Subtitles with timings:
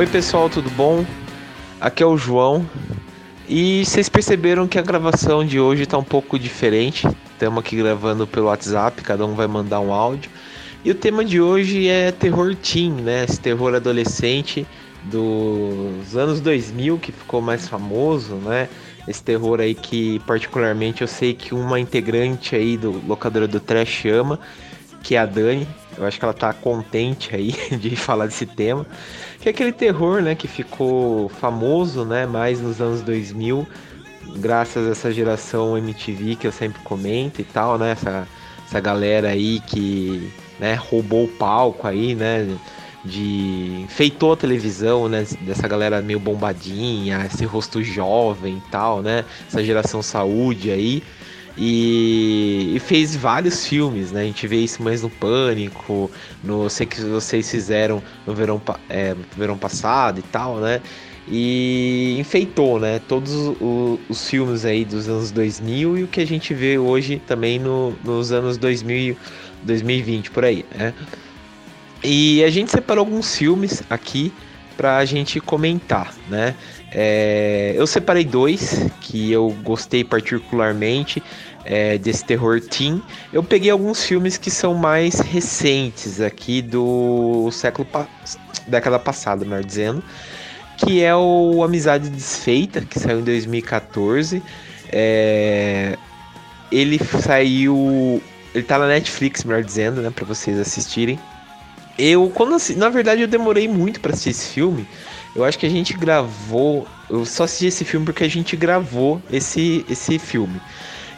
[0.00, 1.04] Oi pessoal, tudo bom?
[1.78, 2.66] Aqui é o João.
[3.46, 7.06] E vocês perceberam que a gravação de hoje está um pouco diferente.
[7.32, 10.30] Estamos aqui gravando pelo WhatsApp, cada um vai mandar um áudio.
[10.82, 13.24] E o tema de hoje é terror teen, né?
[13.28, 14.66] Esse terror adolescente
[15.04, 18.70] dos anos 2000 que ficou mais famoso, né?
[19.06, 24.06] Esse terror aí que particularmente eu sei que uma integrante aí do locadora do Trash
[24.06, 24.40] ama,
[25.02, 25.68] que é a Dani.
[26.00, 28.86] Eu acho que ela tá contente aí de falar desse tema.
[29.38, 33.66] Que é aquele terror, né, que ficou famoso, né, mais nos anos 2000,
[34.36, 38.26] graças a essa geração MTV que eu sempre comento e tal, né, essa,
[38.66, 42.48] essa galera aí que, né, roubou o palco aí, né,
[43.04, 49.24] de feitou a televisão, né, dessa galera meio bombadinha, esse rosto jovem e tal, né,
[49.46, 51.02] essa geração saúde aí.
[51.62, 54.22] E, e, fez vários filmes, né?
[54.22, 56.10] A gente vê isso mais no Pânico,
[56.42, 60.80] no sei que vocês fizeram no verão, é, verão passado e tal, né?
[61.28, 62.98] E enfeitou, né?
[63.06, 67.20] Todos os, os, filmes aí dos anos 2000 e o que a gente vê hoje
[67.26, 69.14] também no, nos anos 2000,
[69.62, 70.94] 2020 por aí, né?
[72.02, 74.32] E a gente separou alguns filmes aqui
[74.78, 76.54] para a gente comentar, né?
[76.90, 81.22] É, eu separei dois que eu gostei particularmente
[81.64, 83.02] é, desse terror teen.
[83.32, 88.06] Eu peguei alguns filmes que são mais recentes aqui do século pa
[88.66, 90.02] década passada, melhor dizendo,
[90.76, 94.42] que é o Amizade Desfeita, que saiu em 2014.
[94.92, 95.96] É,
[96.70, 98.22] ele saiu,
[98.54, 101.18] ele tá na Netflix, melhor dizendo, né, para vocês assistirem.
[101.98, 104.86] Eu, quando na verdade, eu demorei muito para assistir esse filme.
[105.34, 106.86] Eu acho que a gente gravou.
[107.08, 110.60] Eu só assisti esse filme porque a gente gravou esse, esse filme.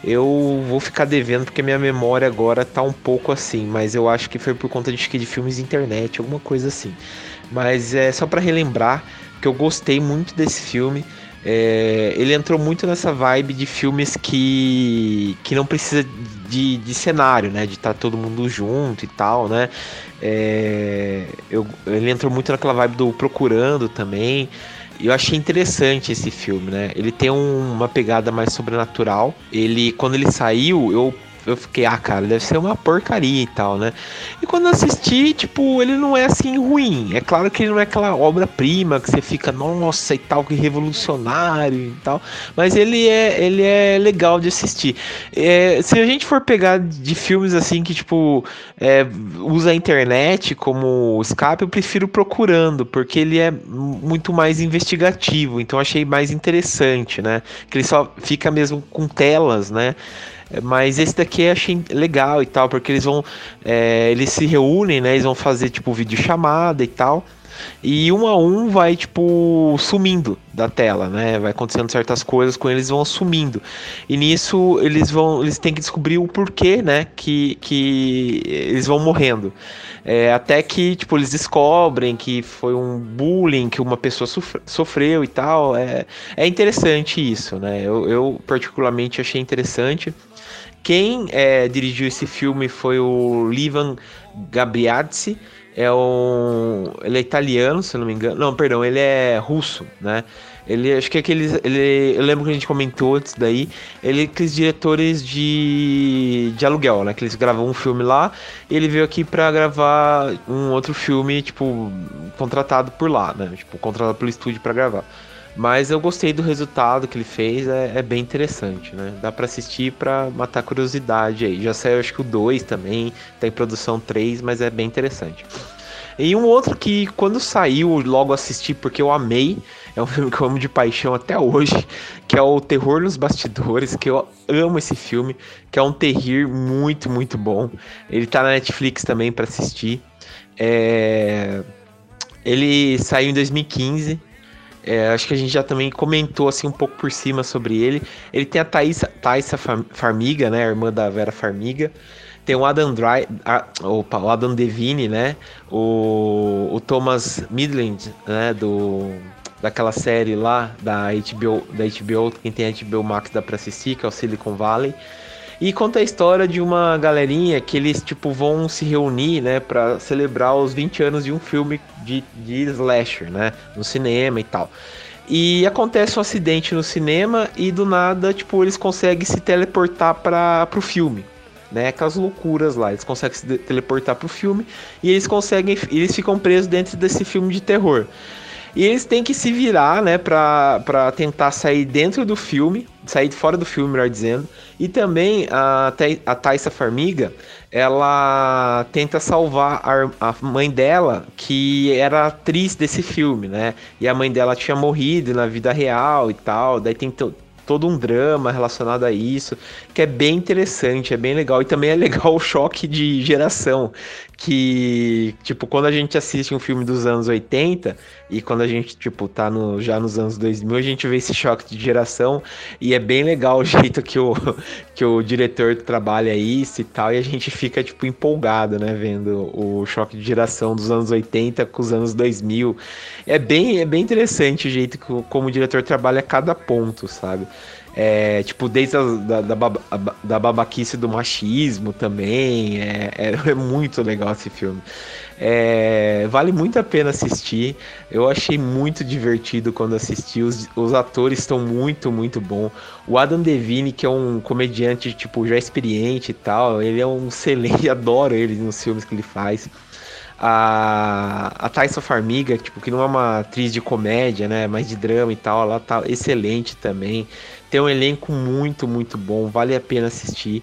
[0.03, 4.29] Eu vou ficar devendo porque minha memória agora tá um pouco assim, mas eu acho
[4.29, 6.93] que foi por conta de, de filmes de internet, alguma coisa assim.
[7.51, 9.03] Mas é só para relembrar
[9.41, 11.05] que eu gostei muito desse filme.
[11.45, 16.03] É, ele entrou muito nessa vibe de filmes que, que não precisa
[16.47, 17.65] de, de cenário, né?
[17.65, 19.69] De estar tá todo mundo junto e tal, né?
[20.21, 24.49] É, eu, ele entrou muito naquela vibe do Procurando também.
[24.99, 26.91] Eu achei interessante esse filme, né?
[26.95, 29.33] Ele tem um, uma pegada mais sobrenatural.
[29.51, 31.13] Ele, quando ele saiu, eu
[31.45, 33.93] eu fiquei, ah, cara, deve ser uma porcaria e tal, né?
[34.41, 37.11] E quando assisti, tipo, ele não é assim ruim.
[37.13, 40.55] É claro que ele não é aquela obra-prima que você fica, nossa, e tal, que
[40.55, 42.21] revolucionário e tal.
[42.55, 44.95] Mas ele é, ele é legal de assistir.
[45.35, 48.45] É, se a gente for pegar de filmes assim que, tipo,
[48.79, 49.05] é,
[49.39, 55.59] usa a internet como escape, eu prefiro procurando, porque ele é muito mais investigativo.
[55.59, 57.41] Então achei mais interessante, né?
[57.69, 59.95] Que ele só fica mesmo com telas, né?
[60.61, 63.23] Mas esse daqui eu achei legal e tal, porque eles vão.
[63.63, 65.11] É, eles se reúnem, né?
[65.13, 67.25] Eles vão fazer, tipo, vídeo chamada e tal.
[67.81, 71.39] E um a um vai, tipo, sumindo da tela, né?
[71.39, 73.61] Vai acontecendo certas coisas com eles vão sumindo.
[74.07, 75.41] E nisso eles vão.
[75.41, 77.07] Eles têm que descobrir o porquê, né?
[77.15, 79.53] Que, que eles vão morrendo.
[80.05, 84.27] É, até que, tipo, eles descobrem que foi um bullying que uma pessoa
[84.65, 85.75] sofreu e tal.
[85.75, 87.81] É, é interessante isso, né?
[87.81, 90.13] Eu, eu particularmente achei interessante.
[90.83, 93.95] Quem é, dirigiu esse filme foi o Livan
[94.51, 95.37] Gabriazzi.
[95.75, 98.35] É um, ele é italiano, se eu não me engano.
[98.35, 100.23] Não, perdão, ele é russo, né?
[100.67, 101.59] Ele acho que é aqueles.
[101.63, 103.67] Ele, eu lembro que a gente comentou antes daí.
[104.03, 107.13] Ele é aqueles diretores de, de aluguel, né?
[107.13, 108.31] Que eles gravam um filme lá.
[108.69, 111.91] E ele veio aqui para gravar um outro filme, tipo,
[112.37, 113.51] contratado por lá, né?
[113.55, 115.03] Tipo, contratado pelo estúdio para gravar.
[115.55, 119.13] Mas eu gostei do resultado que ele fez, é, é bem interessante, né?
[119.21, 121.61] Dá para assistir para matar curiosidade aí.
[121.61, 125.45] Já saiu acho que o 2 também, tá em produção 3, mas é bem interessante.
[126.17, 129.57] E um outro que quando saiu logo assisti porque eu amei,
[129.95, 131.85] é um filme que eu amo de paixão até hoje,
[132.27, 135.35] que é o Terror nos Bastidores, que eu amo esse filme,
[135.71, 137.69] que é um terrir muito, muito bom.
[138.09, 140.01] Ele tá na Netflix também para assistir.
[140.57, 141.61] É...
[142.43, 144.19] Ele saiu em 2015
[144.83, 148.01] é, acho que a gente já também comentou assim um pouco por cima sobre ele.
[148.31, 151.91] Ele tem a Thaisa, Thaisa Farmiga, né, a irmã da Vera Farmiga.
[152.45, 155.37] Tem o Adam Dry, a, opa, o Adam Devine, né?
[155.71, 159.09] O, o Thomas Midland, né, do
[159.61, 164.05] daquela série lá da HBO, da HBO, quem tem HBO Max dá para assistir, que
[164.05, 164.93] é o Silicon Valley.
[165.61, 169.99] E conta a história de uma galerinha que eles tipo vão se reunir, né, para
[169.99, 174.69] celebrar os 20 anos de um filme de, de slasher, né, no cinema e tal.
[175.27, 180.65] E acontece um acidente no cinema e do nada, tipo, eles conseguem se teleportar para
[180.65, 181.23] pro filme,
[181.71, 181.87] né?
[181.87, 184.65] Aquelas loucuras lá, eles conseguem se teleportar pro filme
[185.01, 188.05] e eles conseguem, eles ficam presos dentro desse filme de terror.
[188.75, 193.31] E eles têm que se virar, né, pra, pra tentar sair dentro do filme, sair
[193.31, 194.47] fora do filme, melhor dizendo.
[194.79, 195.93] E também a,
[196.25, 197.31] a Thaisa Farmiga,
[197.71, 203.75] ela tenta salvar a, a, mãe dela, que era atriz desse filme, né?
[204.01, 206.79] E a mãe dela tinha morrido na vida real e tal.
[206.79, 207.11] Daí tem
[207.65, 209.57] todo um drama relacionado a isso,
[209.93, 211.61] que é bem interessante, é bem legal.
[211.61, 213.91] E também é legal o choque de geração,
[214.37, 217.95] que, tipo, quando a gente assiste um filme dos anos 80
[218.29, 221.33] e quando a gente, tipo, tá no, já nos anos 2000, a gente vê esse
[221.33, 222.41] choque de geração
[222.81, 224.33] e é bem legal o jeito que o,
[224.95, 229.49] que o diretor trabalha isso e tal, e a gente fica, tipo, empolgado, né, vendo
[229.53, 232.75] o choque de geração dos anos 80 com os anos 2000.
[233.25, 237.47] É bem, é bem interessante o jeito que, como o diretor trabalha cada ponto, sabe?
[237.95, 239.55] É, tipo, desde a, da, da,
[240.23, 242.81] da, babaquice do machismo também.
[242.81, 244.81] É, é, é muito legal esse filme.
[245.39, 247.75] É, vale muito a pena assistir.
[248.09, 250.41] Eu achei muito divertido quando assisti.
[250.41, 252.71] Os, os atores estão muito, muito bons.
[253.07, 257.27] O Adam Devine, que é um comediante, tipo, já experiente e tal, ele é um
[257.27, 259.69] excelente, adoro ele nos filmes que ele faz.
[260.39, 264.67] A, a Thaisa Farmiga, tipo, que não é uma atriz de comédia, né?
[264.67, 267.27] Mas de drama e tal, ela tá excelente também.
[267.73, 270.61] Tem um elenco muito, muito bom, vale a pena assistir.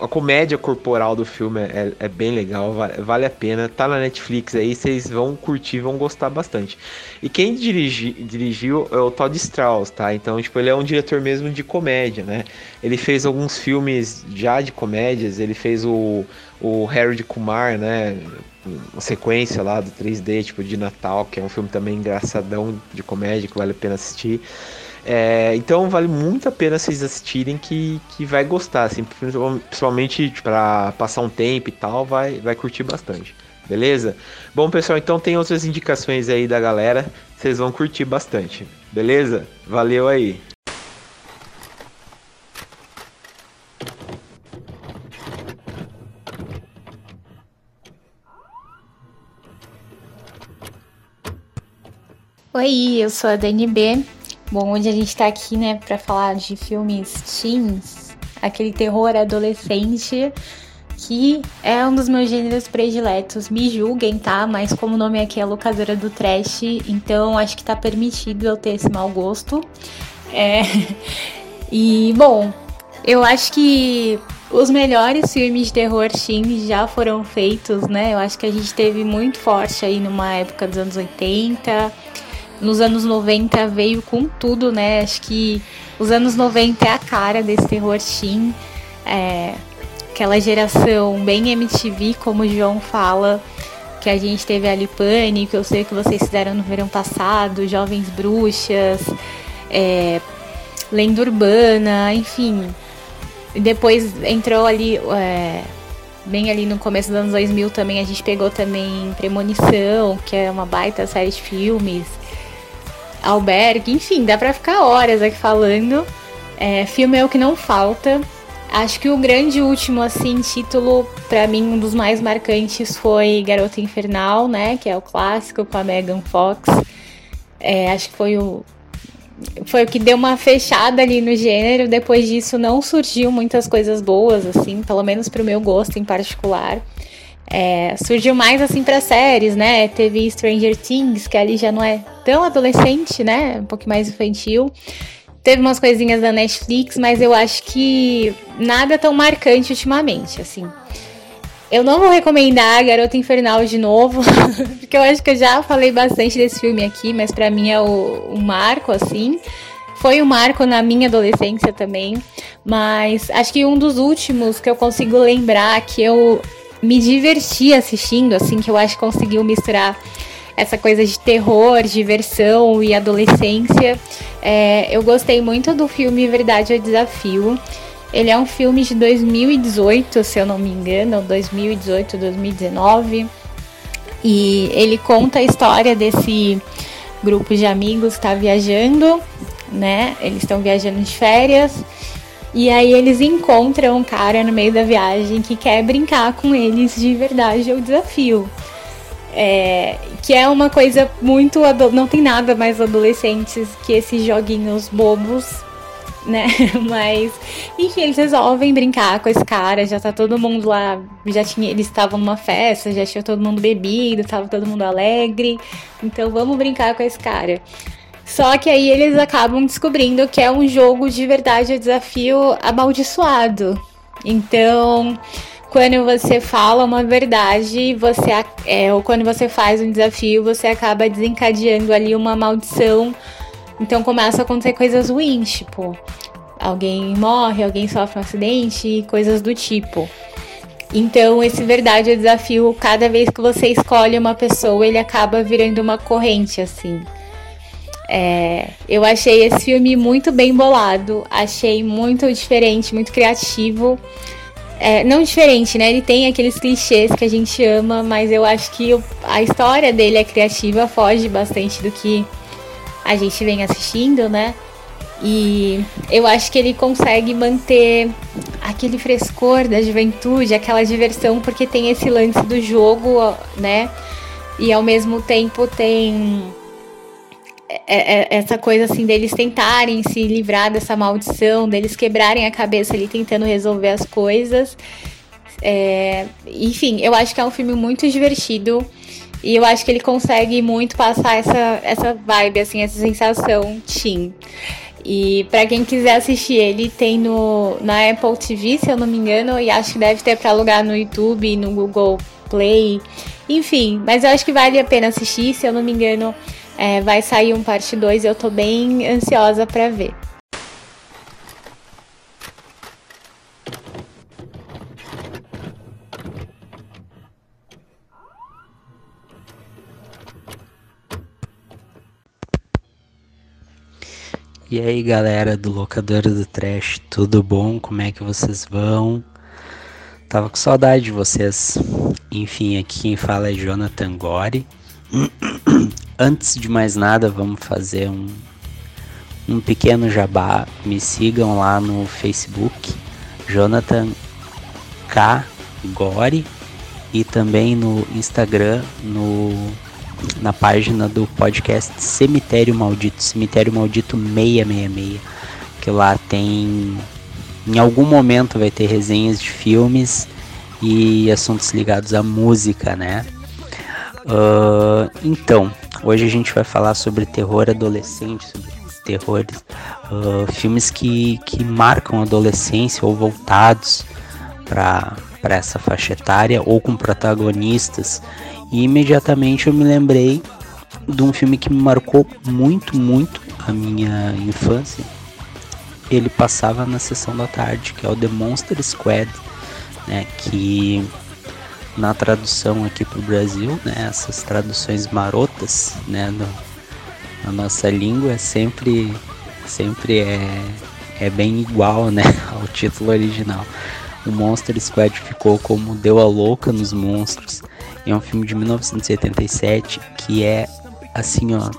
[0.00, 3.68] a comédia corporal do filme é, é bem legal, vale, vale, a pena.
[3.68, 6.78] Tá na Netflix aí, vocês vão curtir, vão gostar bastante.
[7.20, 10.14] E quem dirigi, dirigiu é o Todd Strauss, tá?
[10.14, 12.44] Então, tipo, ele é um diretor mesmo de comédia, né?
[12.80, 16.24] Ele fez alguns filmes já de comédias, ele fez o,
[16.60, 18.16] o Harry de Kumar, né?
[18.92, 23.02] Uma sequência lá do 3D, tipo, de Natal, que é um filme também engraçadão de
[23.02, 24.40] comédia que vale a pena assistir.
[25.10, 30.92] É, então vale muito a pena vocês assistirem que, que vai gostar, assim, principalmente para
[30.98, 33.34] passar um tempo e tal, vai, vai curtir bastante.
[33.66, 34.14] Beleza?
[34.54, 38.68] Bom, pessoal, então tem outras indicações aí da galera, vocês vão curtir bastante.
[38.92, 39.46] Beleza?
[39.66, 40.38] Valeu aí.
[52.52, 54.04] Oi, eu sou a Dani B
[54.50, 57.12] Bom, hoje a gente tá aqui, né, para falar de filmes
[57.42, 60.32] teens, aquele terror adolescente
[60.96, 63.50] que é um dos meus gêneros prediletos.
[63.50, 64.46] Me julguem, tá?
[64.46, 68.56] Mas como o nome aqui é locadora do trash, então acho que tá permitido eu
[68.56, 69.62] ter esse mau gosto.
[70.32, 70.62] É...
[71.70, 72.50] E, bom,
[73.04, 74.18] eu acho que
[74.50, 78.14] os melhores filmes de terror teen já foram feitos, né?
[78.14, 81.92] Eu acho que a gente teve muito forte aí numa época dos anos 80
[82.60, 85.00] nos anos 90 veio com tudo, né?
[85.00, 85.62] Acho que
[85.98, 88.54] os anos 90 é a cara desse terror teen.
[89.06, 89.54] É,
[90.10, 93.42] aquela geração bem MTV, como o João fala,
[94.00, 98.08] que a gente teve ali Pânico, eu sei que vocês fizeram no verão passado, Jovens
[98.10, 99.00] Bruxas,
[99.70, 100.20] é,
[100.90, 102.68] Lenda Urbana, enfim.
[103.54, 105.62] E depois entrou ali, é,
[106.26, 110.50] bem ali no começo dos anos 2000 também, a gente pegou também Premonição, que é
[110.50, 112.06] uma baita série de filmes
[113.22, 116.06] albergue, enfim, dá pra ficar horas aqui falando.
[116.56, 118.20] É, filme é o que não falta.
[118.70, 123.80] Acho que o grande último, assim, título, para mim, um dos mais marcantes foi Garota
[123.80, 124.76] Infernal, né?
[124.76, 126.68] Que é o clássico com a Megan Fox.
[127.58, 128.62] É, acho que foi o.
[129.66, 131.88] Foi o que deu uma fechada ali no gênero.
[131.88, 136.82] Depois disso, não surgiu muitas coisas boas, assim, pelo menos pro meu gosto em particular.
[137.50, 139.88] É, surgiu mais assim para séries, né?
[139.88, 143.58] Teve Stranger Things, que ali já não é tão adolescente, né?
[143.60, 144.70] Um pouco mais infantil.
[145.42, 150.68] Teve umas coisinhas da Netflix, mas eu acho que nada tão marcante ultimamente, assim.
[151.70, 154.22] Eu não vou recomendar Garota Infernal de novo,
[154.80, 157.80] porque eu acho que eu já falei bastante desse filme aqui, mas para mim é
[157.80, 159.38] o, o marco, assim.
[159.96, 162.22] Foi um marco na minha adolescência também,
[162.64, 166.40] mas acho que um dos últimos que eu consigo lembrar que eu
[166.82, 169.98] me diverti assistindo, assim, que eu acho que conseguiu misturar
[170.56, 173.98] essa coisa de terror, diversão e adolescência.
[174.42, 177.58] É, eu gostei muito do filme Verdade ou Desafio.
[178.12, 183.26] Ele é um filme de 2018, se eu não me engano, 2018, 2019.
[184.24, 186.60] E ele conta a história desse
[187.22, 189.20] grupo de amigos que está viajando,
[189.70, 190.16] né?
[190.20, 191.72] Eles estão viajando de férias
[192.54, 196.96] e aí eles encontram um cara no meio da viagem que quer brincar com eles
[196.96, 198.48] de verdade o desafio.
[199.34, 201.60] É, que é uma coisa muito.
[201.92, 205.62] Não tem nada mais adolescentes que esses joguinhos bobos,
[206.26, 206.46] né?
[206.88, 207.30] Mas,
[207.78, 211.86] enfim, eles resolvem brincar com esse cara, já tá todo mundo lá, já tinha, eles
[211.86, 215.58] estavam numa festa, já tinha todo mundo bebido, tava todo mundo alegre.
[216.02, 217.60] Então vamos brincar com esse cara.
[218.28, 223.80] Só que aí eles acabam descobrindo que é um jogo de verdade, o desafio amaldiçoado.
[224.22, 225.18] Então,
[225.70, 231.08] quando você fala uma verdade, você é, ou quando você faz um desafio, você acaba
[231.08, 233.14] desencadeando ali uma maldição.
[233.80, 235.96] Então começa a acontecer coisas ruins, tipo,
[236.60, 240.06] alguém morre, alguém sofre um acidente, coisas do tipo.
[240.92, 245.80] Então, esse verdade é desafio, cada vez que você escolhe uma pessoa, ele acaba virando
[245.80, 247.02] uma corrente, assim.
[248.08, 253.98] É, eu achei esse filme muito bem bolado, achei muito diferente, muito criativo.
[254.80, 255.90] É, não diferente, né?
[255.90, 260.16] Ele tem aqueles clichês que a gente ama, mas eu acho que a história dele
[260.16, 262.24] é criativa, foge bastante do que
[263.04, 264.54] a gente vem assistindo, né?
[265.22, 268.08] E eu acho que ele consegue manter
[268.62, 273.90] aquele frescor da juventude, aquela diversão, porque tem esse lance do jogo, né?
[274.60, 276.52] E ao mesmo tempo tem
[277.88, 283.46] essa coisa assim deles tentarem se livrar dessa maldição, deles quebrarem a cabeça ali tentando
[283.46, 284.76] resolver as coisas.
[285.62, 288.86] É, enfim, eu acho que é um filme muito divertido
[289.42, 294.34] e eu acho que ele consegue muito passar essa, essa vibe, assim, essa sensação teen.
[295.04, 299.16] E para quem quiser assistir ele, tem no, na Apple TV, se eu não me
[299.16, 302.18] engano, e acho que deve ter para alugar no YouTube, no Google
[302.50, 303.00] Play,
[303.48, 304.02] enfim.
[304.04, 306.34] Mas eu acho que vale a pena assistir, se eu não me engano.
[306.80, 310.14] É, vai sair um parte 2 eu tô bem ansiosa para ver.
[324.70, 327.80] E aí galera do Locadora do Trash, tudo bom?
[327.80, 329.24] Como é que vocês vão?
[330.28, 331.76] Tava com saudade de vocês.
[332.30, 334.64] Enfim, aqui quem fala é Jonathan Gore.
[336.20, 338.26] Antes de mais nada, vamos fazer um,
[339.48, 340.66] um pequeno jabá.
[340.84, 342.92] Me sigam lá no Facebook,
[343.48, 344.08] Jonathan
[345.08, 345.44] K.
[345.94, 346.44] Gore,
[347.14, 349.70] e também no Instagram, no,
[350.42, 355.20] na página do podcast Cemitério Maldito, Cemitério Maldito 666,
[355.80, 356.98] que lá tem.
[357.64, 360.26] Em algum momento vai ter resenhas de filmes
[360.82, 363.24] e assuntos ligados à música, né?
[364.24, 368.70] Uh, então, Hoje a gente vai falar sobre terror adolescente, sobre
[369.04, 369.64] terrores,
[370.10, 374.04] uh, filmes que, que marcam a adolescência ou voltados
[374.64, 378.22] para essa faixa etária ou com protagonistas.
[378.70, 380.42] E imediatamente eu me lembrei
[381.08, 385.02] de um filme que me marcou muito, muito a minha infância.
[386.10, 389.28] Ele passava na sessão da tarde, que é o The Monster Squad,
[390.06, 391.06] né, que
[391.98, 396.48] na tradução aqui para o Brasil, né, essas traduções marotas, né, no,
[397.44, 399.14] na nossa língua sempre,
[399.66, 400.64] sempre é,
[401.20, 402.22] é bem igual, né,
[402.54, 403.66] ao título original.
[404.24, 407.62] O Monster Squad ficou como Deu a Louca nos Monstros.
[408.06, 410.68] É um filme de 1977 que é
[411.14, 411.70] assim, ó,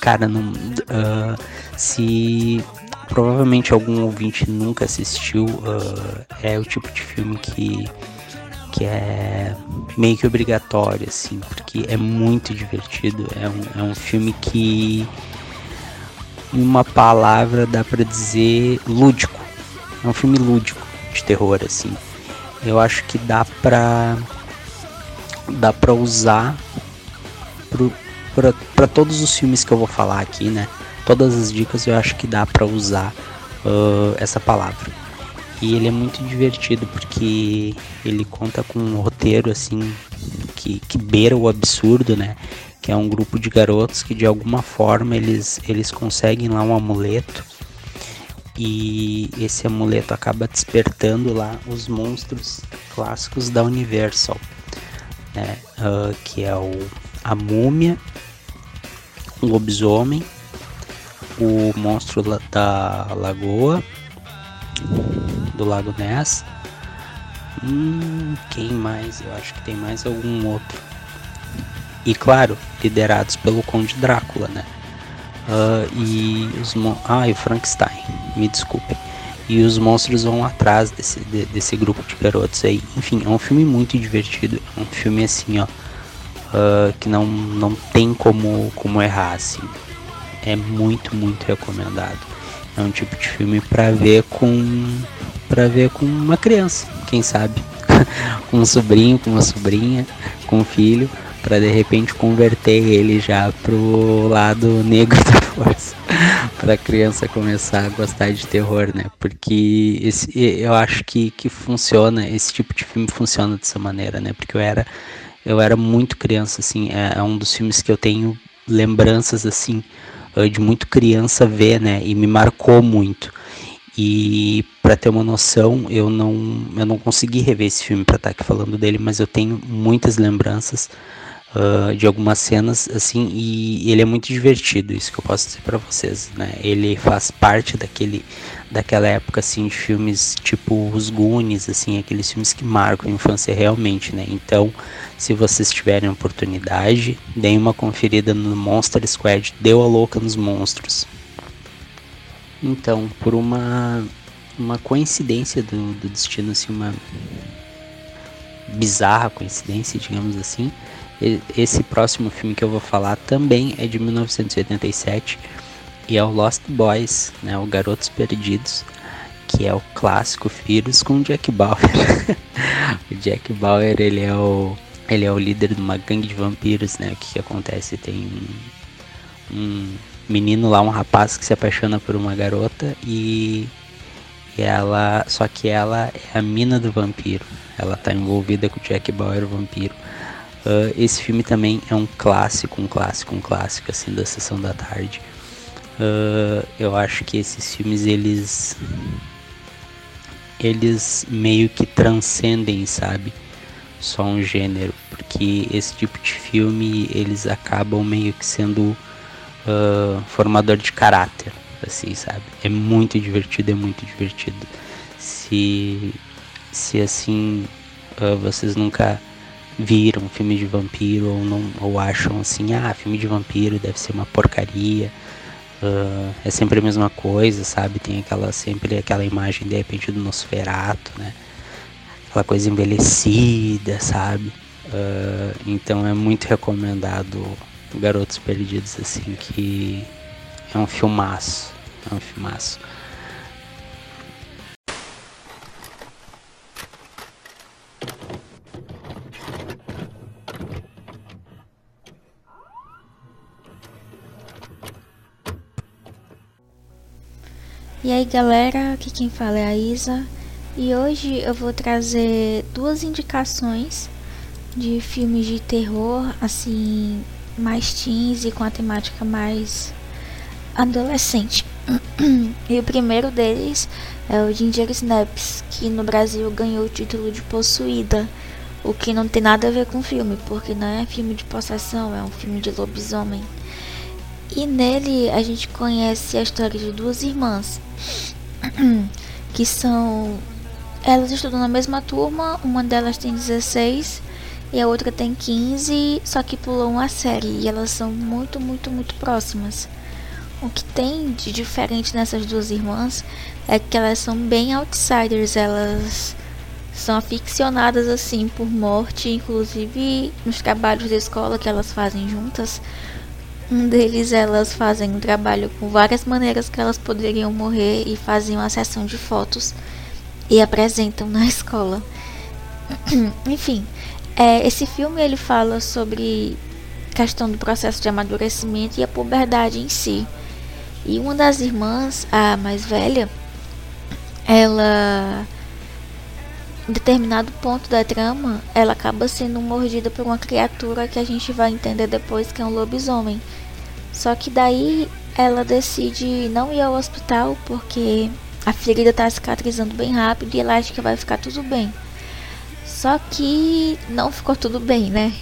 [0.00, 1.38] cara, não, uh,
[1.76, 2.64] se
[3.08, 7.88] provavelmente algum ouvinte nunca assistiu, uh, é o tipo de filme que
[8.78, 9.56] que é
[9.96, 13.26] meio que obrigatório, assim, porque é muito divertido.
[13.34, 15.06] É um, é um filme que,
[16.54, 19.34] em uma palavra, dá para dizer lúdico.
[20.04, 20.80] É um filme lúdico
[21.12, 21.92] de terror, assim.
[22.64, 24.16] Eu acho que dá pra.
[25.48, 26.56] dá pra usar
[28.76, 30.68] para todos os filmes que eu vou falar aqui, né?
[31.04, 33.12] Todas as dicas eu acho que dá para usar
[33.64, 35.07] uh, essa palavra.
[35.60, 37.74] E ele é muito divertido porque
[38.04, 39.92] ele conta com um roteiro assim
[40.54, 42.36] que, que beira o absurdo, né?
[42.80, 46.74] Que é um grupo de garotos que de alguma forma eles, eles conseguem lá um
[46.74, 47.44] amuleto
[48.56, 52.60] e esse amuleto acaba despertando lá os monstros
[52.94, 54.36] clássicos da Universal,
[55.34, 55.58] né?
[55.78, 56.88] Uh, que é o
[57.22, 57.98] a múmia,
[59.42, 60.24] o lobisomem,
[61.38, 63.82] o monstro da lagoa
[65.58, 66.44] do Lago Ness.
[67.62, 69.20] Hum, quem mais?
[69.20, 70.78] Eu acho que tem mais algum outro.
[72.06, 74.64] E claro, liderados pelo Conde Drácula, né?
[75.48, 76.74] Uh, e os
[77.04, 78.02] ah, e o Frankenstein,
[78.36, 78.96] me desculpem.
[79.48, 82.82] E os monstros vão atrás desse, de, desse grupo de garotos aí.
[82.96, 84.60] Enfim, é um filme muito divertido.
[84.76, 85.64] É um filme assim, ó.
[85.64, 89.60] Uh, que não, não tem como, como errar, assim.
[90.44, 92.18] É muito, muito recomendado.
[92.78, 94.86] É um tipo de filme para ver com
[95.48, 97.60] para ver com uma criança, quem sabe,
[98.50, 100.06] com um sobrinho, com uma sobrinha,
[100.46, 101.10] com um filho,
[101.42, 105.96] para de repente converter ele já pro lado negro da força,
[106.60, 109.06] para criança começar a gostar de terror, né?
[109.18, 114.32] Porque esse, eu acho que, que funciona, esse tipo de filme funciona dessa maneira, né?
[114.34, 114.86] Porque eu era
[115.44, 119.82] eu era muito criança, assim, é, é um dos filmes que eu tenho lembranças assim
[120.46, 122.02] de muito criança ver, né?
[122.04, 123.32] E me marcou muito.
[123.96, 128.28] E para ter uma noção, eu não eu não consegui rever esse filme para estar
[128.28, 130.88] tá aqui falando dele, mas eu tenho muitas lembranças
[131.54, 135.62] uh, de algumas cenas assim e ele é muito divertido, isso que eu posso dizer
[135.62, 136.54] para vocês, né?
[136.62, 138.24] Ele faz parte daquele
[138.70, 143.54] daquela época assim de filmes tipo os Goonies, assim, aqueles filmes que marcam a infância
[143.54, 144.24] realmente, né?
[144.28, 144.72] Então,
[145.16, 151.06] se vocês tiverem oportunidade, deem uma conferida no Monster Squad, deu a louca nos monstros.
[152.62, 154.04] Então, por uma
[154.58, 156.92] uma coincidência do, do destino, assim, uma
[158.68, 160.70] bizarra coincidência, digamos assim,
[161.56, 165.38] esse próximo filme que eu vou falar também é de 1987
[166.08, 168.84] e é o Lost Boys, né, o Garotos Perdidos,
[169.46, 171.78] que é o clássico Vírus com Jack Bauer.
[173.10, 174.76] o Jack Bauer, ele é o
[175.08, 177.12] ele é o líder de uma gangue de vampiros, né?
[177.12, 177.96] O que, que acontece?
[177.96, 178.30] Tem
[179.50, 179.96] um, um,
[180.28, 183.66] menino lá, um rapaz que se apaixona por uma garota e,
[184.56, 187.44] e ela, só que ela é a mina do vampiro.
[187.78, 189.94] Ela tá envolvida com o Jack Bauer, o vampiro.
[190.66, 194.74] Uh, esse filme também é um clássico, um clássico, um clássico assim da sessão da
[194.74, 195.22] tarde.
[195.98, 198.76] Uh, eu acho que esses filmes eles
[200.60, 203.32] eles meio que transcendem, sabe?
[204.00, 208.96] Só um gênero, porque esse tipo de filme eles acabam meio que sendo
[209.66, 211.52] uh, formador de caráter,
[211.84, 212.42] assim, sabe?
[212.62, 214.66] É muito divertido, é muito divertido.
[215.18, 216.14] Se
[216.70, 217.66] se assim
[218.20, 219.20] uh, vocês nunca
[219.76, 224.12] viram filme de vampiro ou não ou acham assim, ah, filme de vampiro deve ser
[224.12, 225.10] uma porcaria
[225.82, 228.00] Uh, é sempre a mesma coisa, sabe?
[228.00, 231.32] Tem aquela sempre aquela imagem de repente do Nosferato, né?
[232.28, 234.52] Aquela coisa envelhecida, sabe?
[234.86, 237.44] Uh, então é muito recomendado
[237.94, 240.04] Garotos Perdidos, assim, que
[240.74, 241.72] é um filmaço.
[242.10, 242.78] É um filmaço.
[258.04, 260.24] E aí galera, aqui quem fala é a Isa
[260.76, 264.08] e hoje eu vou trazer duas indicações
[264.76, 267.20] de filmes de terror, assim,
[267.58, 269.92] mais teens e com a temática mais
[270.76, 271.64] adolescente.
[272.70, 273.88] e o primeiro deles
[274.28, 278.28] é o Ginger Snaps, que no Brasil ganhou o título de Possuída,
[278.84, 281.42] o que não tem nada a ver com o filme, porque não é filme de
[281.42, 283.42] possessão, é um filme de lobisomem.
[284.54, 287.80] E nele a gente conhece a história de duas irmãs,
[289.52, 290.38] que são.
[291.02, 294.20] Elas estudam na mesma turma, uma delas tem 16
[294.72, 298.90] e a outra tem 15, só que pulou uma série e elas são muito, muito,
[298.90, 299.88] muito próximas.
[300.60, 303.24] O que tem de diferente nessas duas irmãs
[303.66, 306.34] é que elas são bem outsiders, elas
[306.92, 312.82] são aficionadas assim por morte, inclusive nos trabalhos da escola que elas fazem juntas.
[313.70, 318.56] Um deles elas fazem um trabalho com várias maneiras que elas poderiam morrer e fazem
[318.56, 319.74] uma sessão de fotos
[320.48, 322.02] e apresentam na escola.
[323.46, 323.86] Enfim,
[324.34, 326.56] é, esse filme ele fala sobre
[327.14, 330.26] questão do processo de amadurecimento e a puberdade em si.
[331.04, 333.28] E uma das irmãs, a mais velha,
[334.46, 335.46] ela
[336.88, 341.52] em determinado ponto da trama, ela acaba sendo mordida por uma criatura que a gente
[341.52, 343.38] vai entender depois que é um lobisomem.
[344.18, 348.28] Só que daí ela decide não ir ao hospital porque
[348.66, 351.94] a ferida está cicatrizando bem rápido e ela acha que vai ficar tudo bem.
[352.84, 355.32] Só que não ficou tudo bem, né?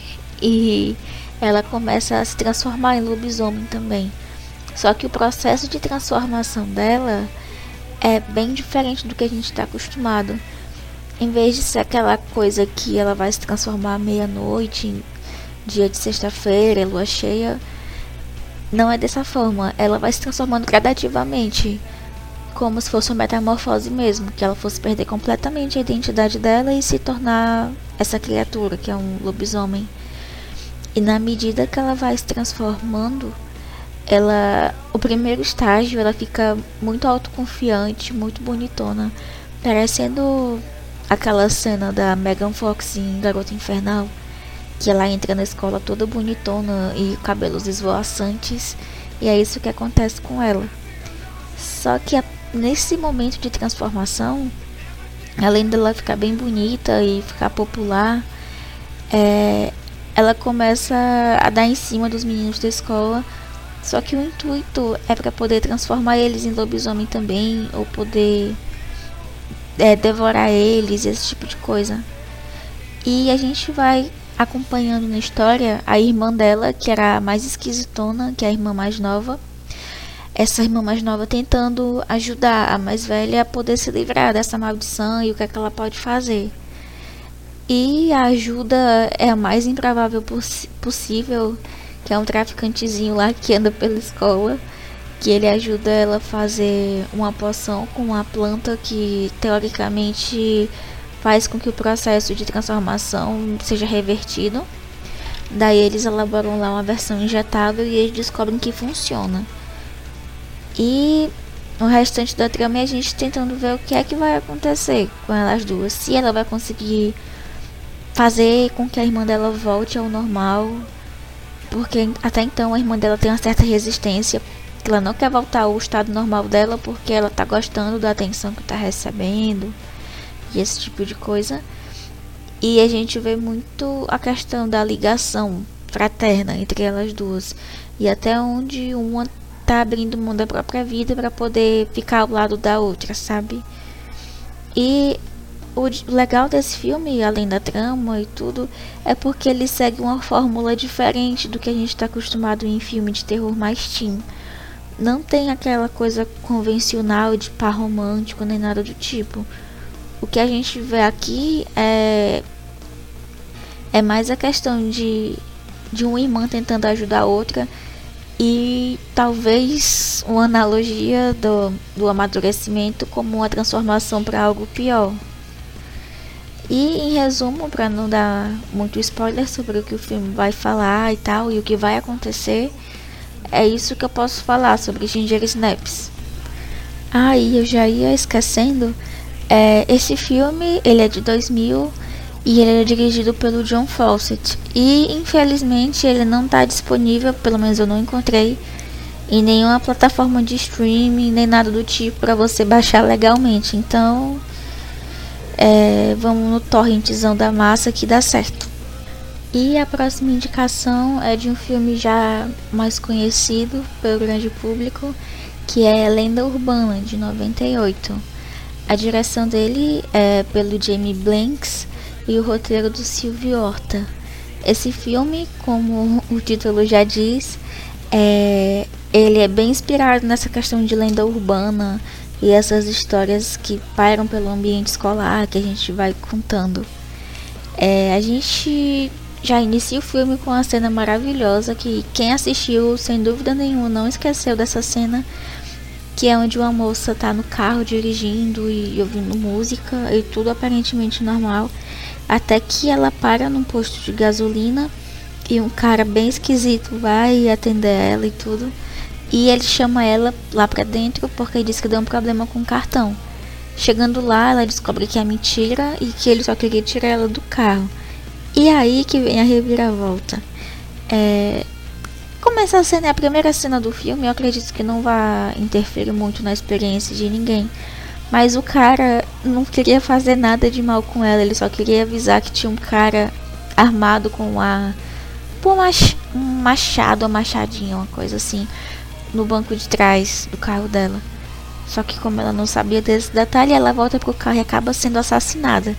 [0.43, 0.95] E
[1.41, 4.13] ela começa a se transformar em lobisomem também.
[4.75, 7.27] Só que o processo de transformação dela
[7.99, 10.39] é bem diferente do que a gente está acostumado.
[11.19, 15.03] Em vez de ser aquela coisa que ela vai se transformar meia-noite,
[15.65, 17.59] dia de sexta-feira, lua cheia,
[18.73, 19.75] não é dessa forma.
[19.79, 21.81] Ela vai se transformando gradativamente,
[22.55, 26.83] como se fosse uma metamorfose mesmo, que ela fosse perder completamente a identidade dela e
[26.83, 29.89] se tornar essa criatura que é um lobisomem.
[30.95, 33.33] E na medida que ela vai se transformando,
[34.07, 39.11] ela, o primeiro estágio, ela fica muito autoconfiante, muito bonitona,
[39.63, 40.61] parecendo
[41.11, 44.09] aquela cena da Megan Fox em Garota Infernal,
[44.79, 48.77] que ela entra na escola toda bonitona e cabelos esvoaçantes,
[49.21, 50.67] e é isso que acontece com ela.
[51.57, 54.51] Só que a, nesse momento de transformação,
[55.39, 58.23] além dela ficar bem bonita e ficar popular,
[59.13, 59.73] é,
[60.15, 60.95] ela começa
[61.41, 63.25] a dar em cima dos meninos da escola.
[63.83, 68.55] Só que o intuito é para poder transformar eles em lobisomem também, ou poder
[69.79, 72.03] é, devorar eles, esse tipo de coisa.
[73.05, 78.35] E a gente vai acompanhando na história a irmã dela, que era a mais esquisitona,
[78.37, 79.39] que é a irmã mais nova.
[80.35, 85.23] Essa irmã mais nova tentando ajudar a mais velha a poder se livrar dessa maldição
[85.23, 86.51] e o que, é que ela pode fazer.
[87.69, 91.57] E a ajuda é a mais improvável poss possível,
[92.05, 94.59] que é um traficantezinho lá que anda pela escola,
[95.21, 100.69] que ele ajuda ela a fazer uma poção com uma planta que teoricamente
[101.21, 104.65] faz com que o processo de transformação seja revertido.
[105.51, 109.45] Daí eles elaboram lá uma versão injetável e eles descobrem que funciona.
[110.79, 111.29] E
[111.81, 115.09] o restante da trama é a gente tentando ver o que é que vai acontecer
[115.27, 115.93] com elas duas.
[115.93, 117.15] Se ela vai conseguir
[118.17, 120.71] fazer com que a irmã dela volte ao normal.
[121.71, 124.41] Porque até então a irmã dela tem uma certa resistência.
[124.85, 128.63] Ela não quer voltar ao estado normal dela porque ela tá gostando da atenção que
[128.63, 129.75] tá recebendo
[130.57, 131.61] e esse tipo de coisa.
[132.61, 137.55] E a gente vê muito a questão da ligação fraterna entre elas duas
[137.99, 139.27] e até onde uma
[139.65, 143.63] tá abrindo mão da própria vida para poder ficar ao lado da outra, sabe?
[144.77, 145.19] E
[145.75, 148.69] o legal desse filme, além da trama e tudo,
[149.05, 153.11] é porque ele segue uma fórmula diferente do que a gente está acostumado em filme
[153.11, 154.23] de terror mais teen.
[154.99, 159.45] Não tem aquela coisa convencional de par romântico nem nada do tipo.
[160.21, 162.43] O que a gente vê aqui é
[163.93, 165.37] é mais a questão de
[165.93, 167.67] de uma irmã tentando ajudar a outra
[168.39, 175.13] e talvez uma analogia do, do amadurecimento como uma transformação para algo pior.
[176.69, 181.13] E em resumo, para não dar muito spoiler sobre o que o filme vai falar
[181.13, 182.73] e tal, e o que vai acontecer,
[183.53, 186.11] é isso que eu posso falar sobre Ginger Snaps.
[187.11, 188.95] Ah, e eu já ia esquecendo,
[189.49, 191.93] é, esse filme ele é de 2000
[192.45, 194.59] e ele é dirigido pelo John Fawcett.
[194.75, 198.59] E infelizmente ele não está disponível, pelo menos eu não encontrei,
[199.29, 203.77] em nenhuma plataforma de streaming, nem nada do tipo para você baixar legalmente.
[203.77, 204.39] Então
[205.57, 208.69] é, vamos no torrentzão da massa que dá certo.
[209.53, 215.15] E a próxima indicação é de um filme já mais conhecido pelo grande público,
[215.67, 218.36] que é Lenda Urbana, de 98.
[218.89, 221.89] A direção dele é pelo Jamie Blanks
[222.29, 224.07] e o roteiro do Silvio Horta.
[224.65, 227.59] Esse filme, como o título já diz,
[228.13, 232.01] é, ele é bem inspirado nessa questão de lenda urbana,
[232.41, 236.85] e essas histórias que pairam pelo ambiente escolar que a gente vai contando.
[237.77, 239.11] É, a gente
[239.43, 244.09] já inicia o filme com uma cena maravilhosa que quem assistiu, sem dúvida nenhuma, não
[244.09, 245.25] esqueceu dessa cena,
[246.17, 251.23] que é onde uma moça tá no carro dirigindo e ouvindo música e tudo aparentemente
[251.23, 251.71] normal,
[252.27, 254.91] até que ela para num posto de gasolina
[255.49, 258.73] e um cara bem esquisito vai atender ela e tudo.
[259.31, 262.65] E ele chama ela lá pra dentro porque diz que deu um problema com o
[262.65, 263.15] cartão.
[263.77, 267.43] Chegando lá, ela descobre que é mentira e que ele só queria tirar ela do
[267.43, 267.89] carro.
[268.55, 270.43] E aí que vem a reviravolta.
[271.11, 271.65] É...
[272.47, 276.13] Começa a cena, é a primeira cena do filme, eu acredito que não vai interferir
[276.13, 277.69] muito na experiência de ninguém.
[278.31, 282.41] Mas o cara não queria fazer nada de mal com ela, ele só queria avisar
[282.41, 283.33] que tinha um cara
[283.77, 284.95] armado com uma,
[286.33, 288.67] um machado, uma machadinha, uma coisa assim,
[289.35, 291.21] no banco de trás do carro dela.
[291.89, 295.19] Só que como ela não sabia desse detalhe, ela volta pro carro e acaba sendo
[295.19, 295.97] assassinada.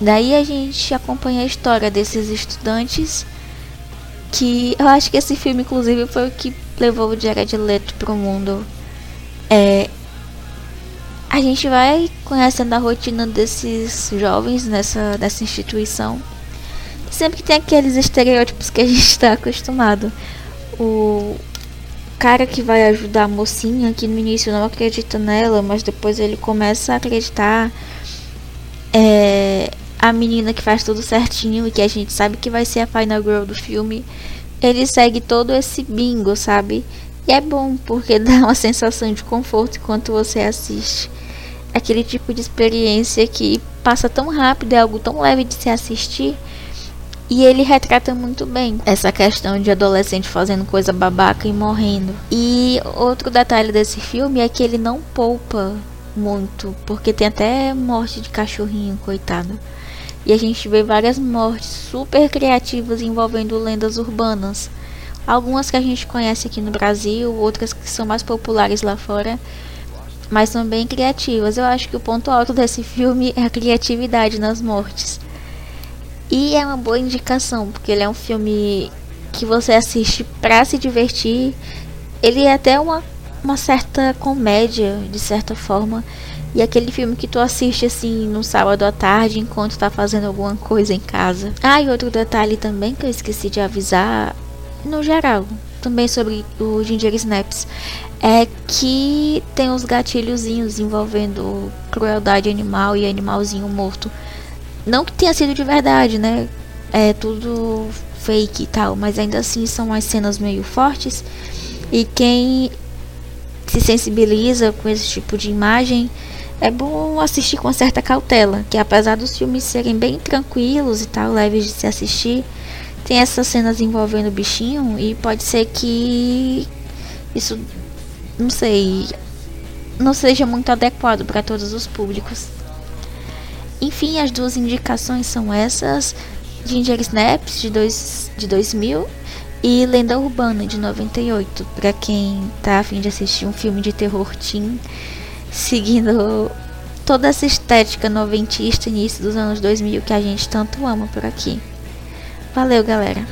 [0.00, 3.26] Daí a gente acompanha a história desses estudantes
[4.32, 8.14] que eu acho que esse filme inclusive foi o que levou o Jared Leto pro
[8.14, 8.64] mundo.
[9.48, 9.88] É,
[11.28, 16.20] a gente vai conhecendo a rotina desses jovens nessa, nessa instituição.
[17.10, 20.12] Sempre tem aqueles estereótipos que a gente está acostumado.
[20.78, 21.36] O,
[22.20, 26.36] cara que vai ajudar a mocinha, que no início não acredita nela, mas depois ele
[26.36, 27.72] começa a acreditar.
[28.92, 32.80] É, a menina que faz tudo certinho e que a gente sabe que vai ser
[32.80, 34.02] a final girl do filme.
[34.62, 36.82] Ele segue todo esse bingo, sabe?
[37.28, 41.10] E é bom porque dá uma sensação de conforto enquanto você assiste.
[41.74, 46.34] Aquele tipo de experiência que passa tão rápido, é algo tão leve de se assistir.
[47.28, 52.12] E ele retrata muito bem essa questão de adolescente fazendo coisa babaca e morrendo.
[52.32, 55.76] E outro detalhe desse filme é que ele não poupa
[56.16, 59.56] muito, porque tem até morte de cachorrinho, coitado.
[60.24, 64.70] E a gente vê várias mortes super criativas envolvendo lendas urbanas.
[65.26, 69.38] Algumas que a gente conhece aqui no Brasil, outras que são mais populares lá fora,
[70.30, 71.56] mas são bem criativas.
[71.56, 75.20] Eu acho que o ponto alto desse filme é a criatividade nas mortes.
[76.30, 78.90] E é uma boa indicação, porque ele é um filme
[79.32, 81.54] que você assiste para se divertir.
[82.22, 83.02] Ele é até uma,
[83.42, 86.04] uma certa comédia, de certa forma.
[86.54, 90.56] E aquele filme que tu assiste assim no sábado à tarde enquanto tá fazendo alguma
[90.56, 91.52] coisa em casa.
[91.62, 94.34] Ah, e outro detalhe também que eu esqueci de avisar
[94.84, 95.46] no geral,
[95.80, 97.66] também sobre o Ginger Snaps,
[98.20, 104.10] é que tem os gatilhozinhos envolvendo crueldade animal e animalzinho morto.
[104.86, 106.48] Não que tenha sido de verdade, né?
[106.92, 107.88] É tudo
[108.20, 111.24] fake e tal, mas ainda assim são as cenas meio fortes.
[111.92, 112.70] E quem
[113.70, 116.10] se sensibiliza com esse tipo de imagem
[116.60, 121.32] é bom assistir com certa cautela, que apesar dos filmes serem bem tranquilos e tal,
[121.32, 122.44] leves de se assistir,
[123.04, 126.66] tem essas cenas envolvendo o bichinho e pode ser que
[127.32, 127.58] isso,
[128.36, 129.06] não sei,
[129.98, 132.48] não seja muito adequado para todos os públicos.
[133.80, 136.14] Enfim, as duas indicações são essas:
[136.66, 139.06] Ginger Snaps de, dois, de 2000
[139.62, 144.34] e Lenda Urbana de 98, para quem tá afim de assistir um filme de terror
[144.36, 144.80] teen,
[145.50, 146.50] seguindo
[147.04, 151.60] toda essa estética noventista início dos anos 2000 que a gente tanto ama por aqui.
[152.54, 153.24] Valeu, galera!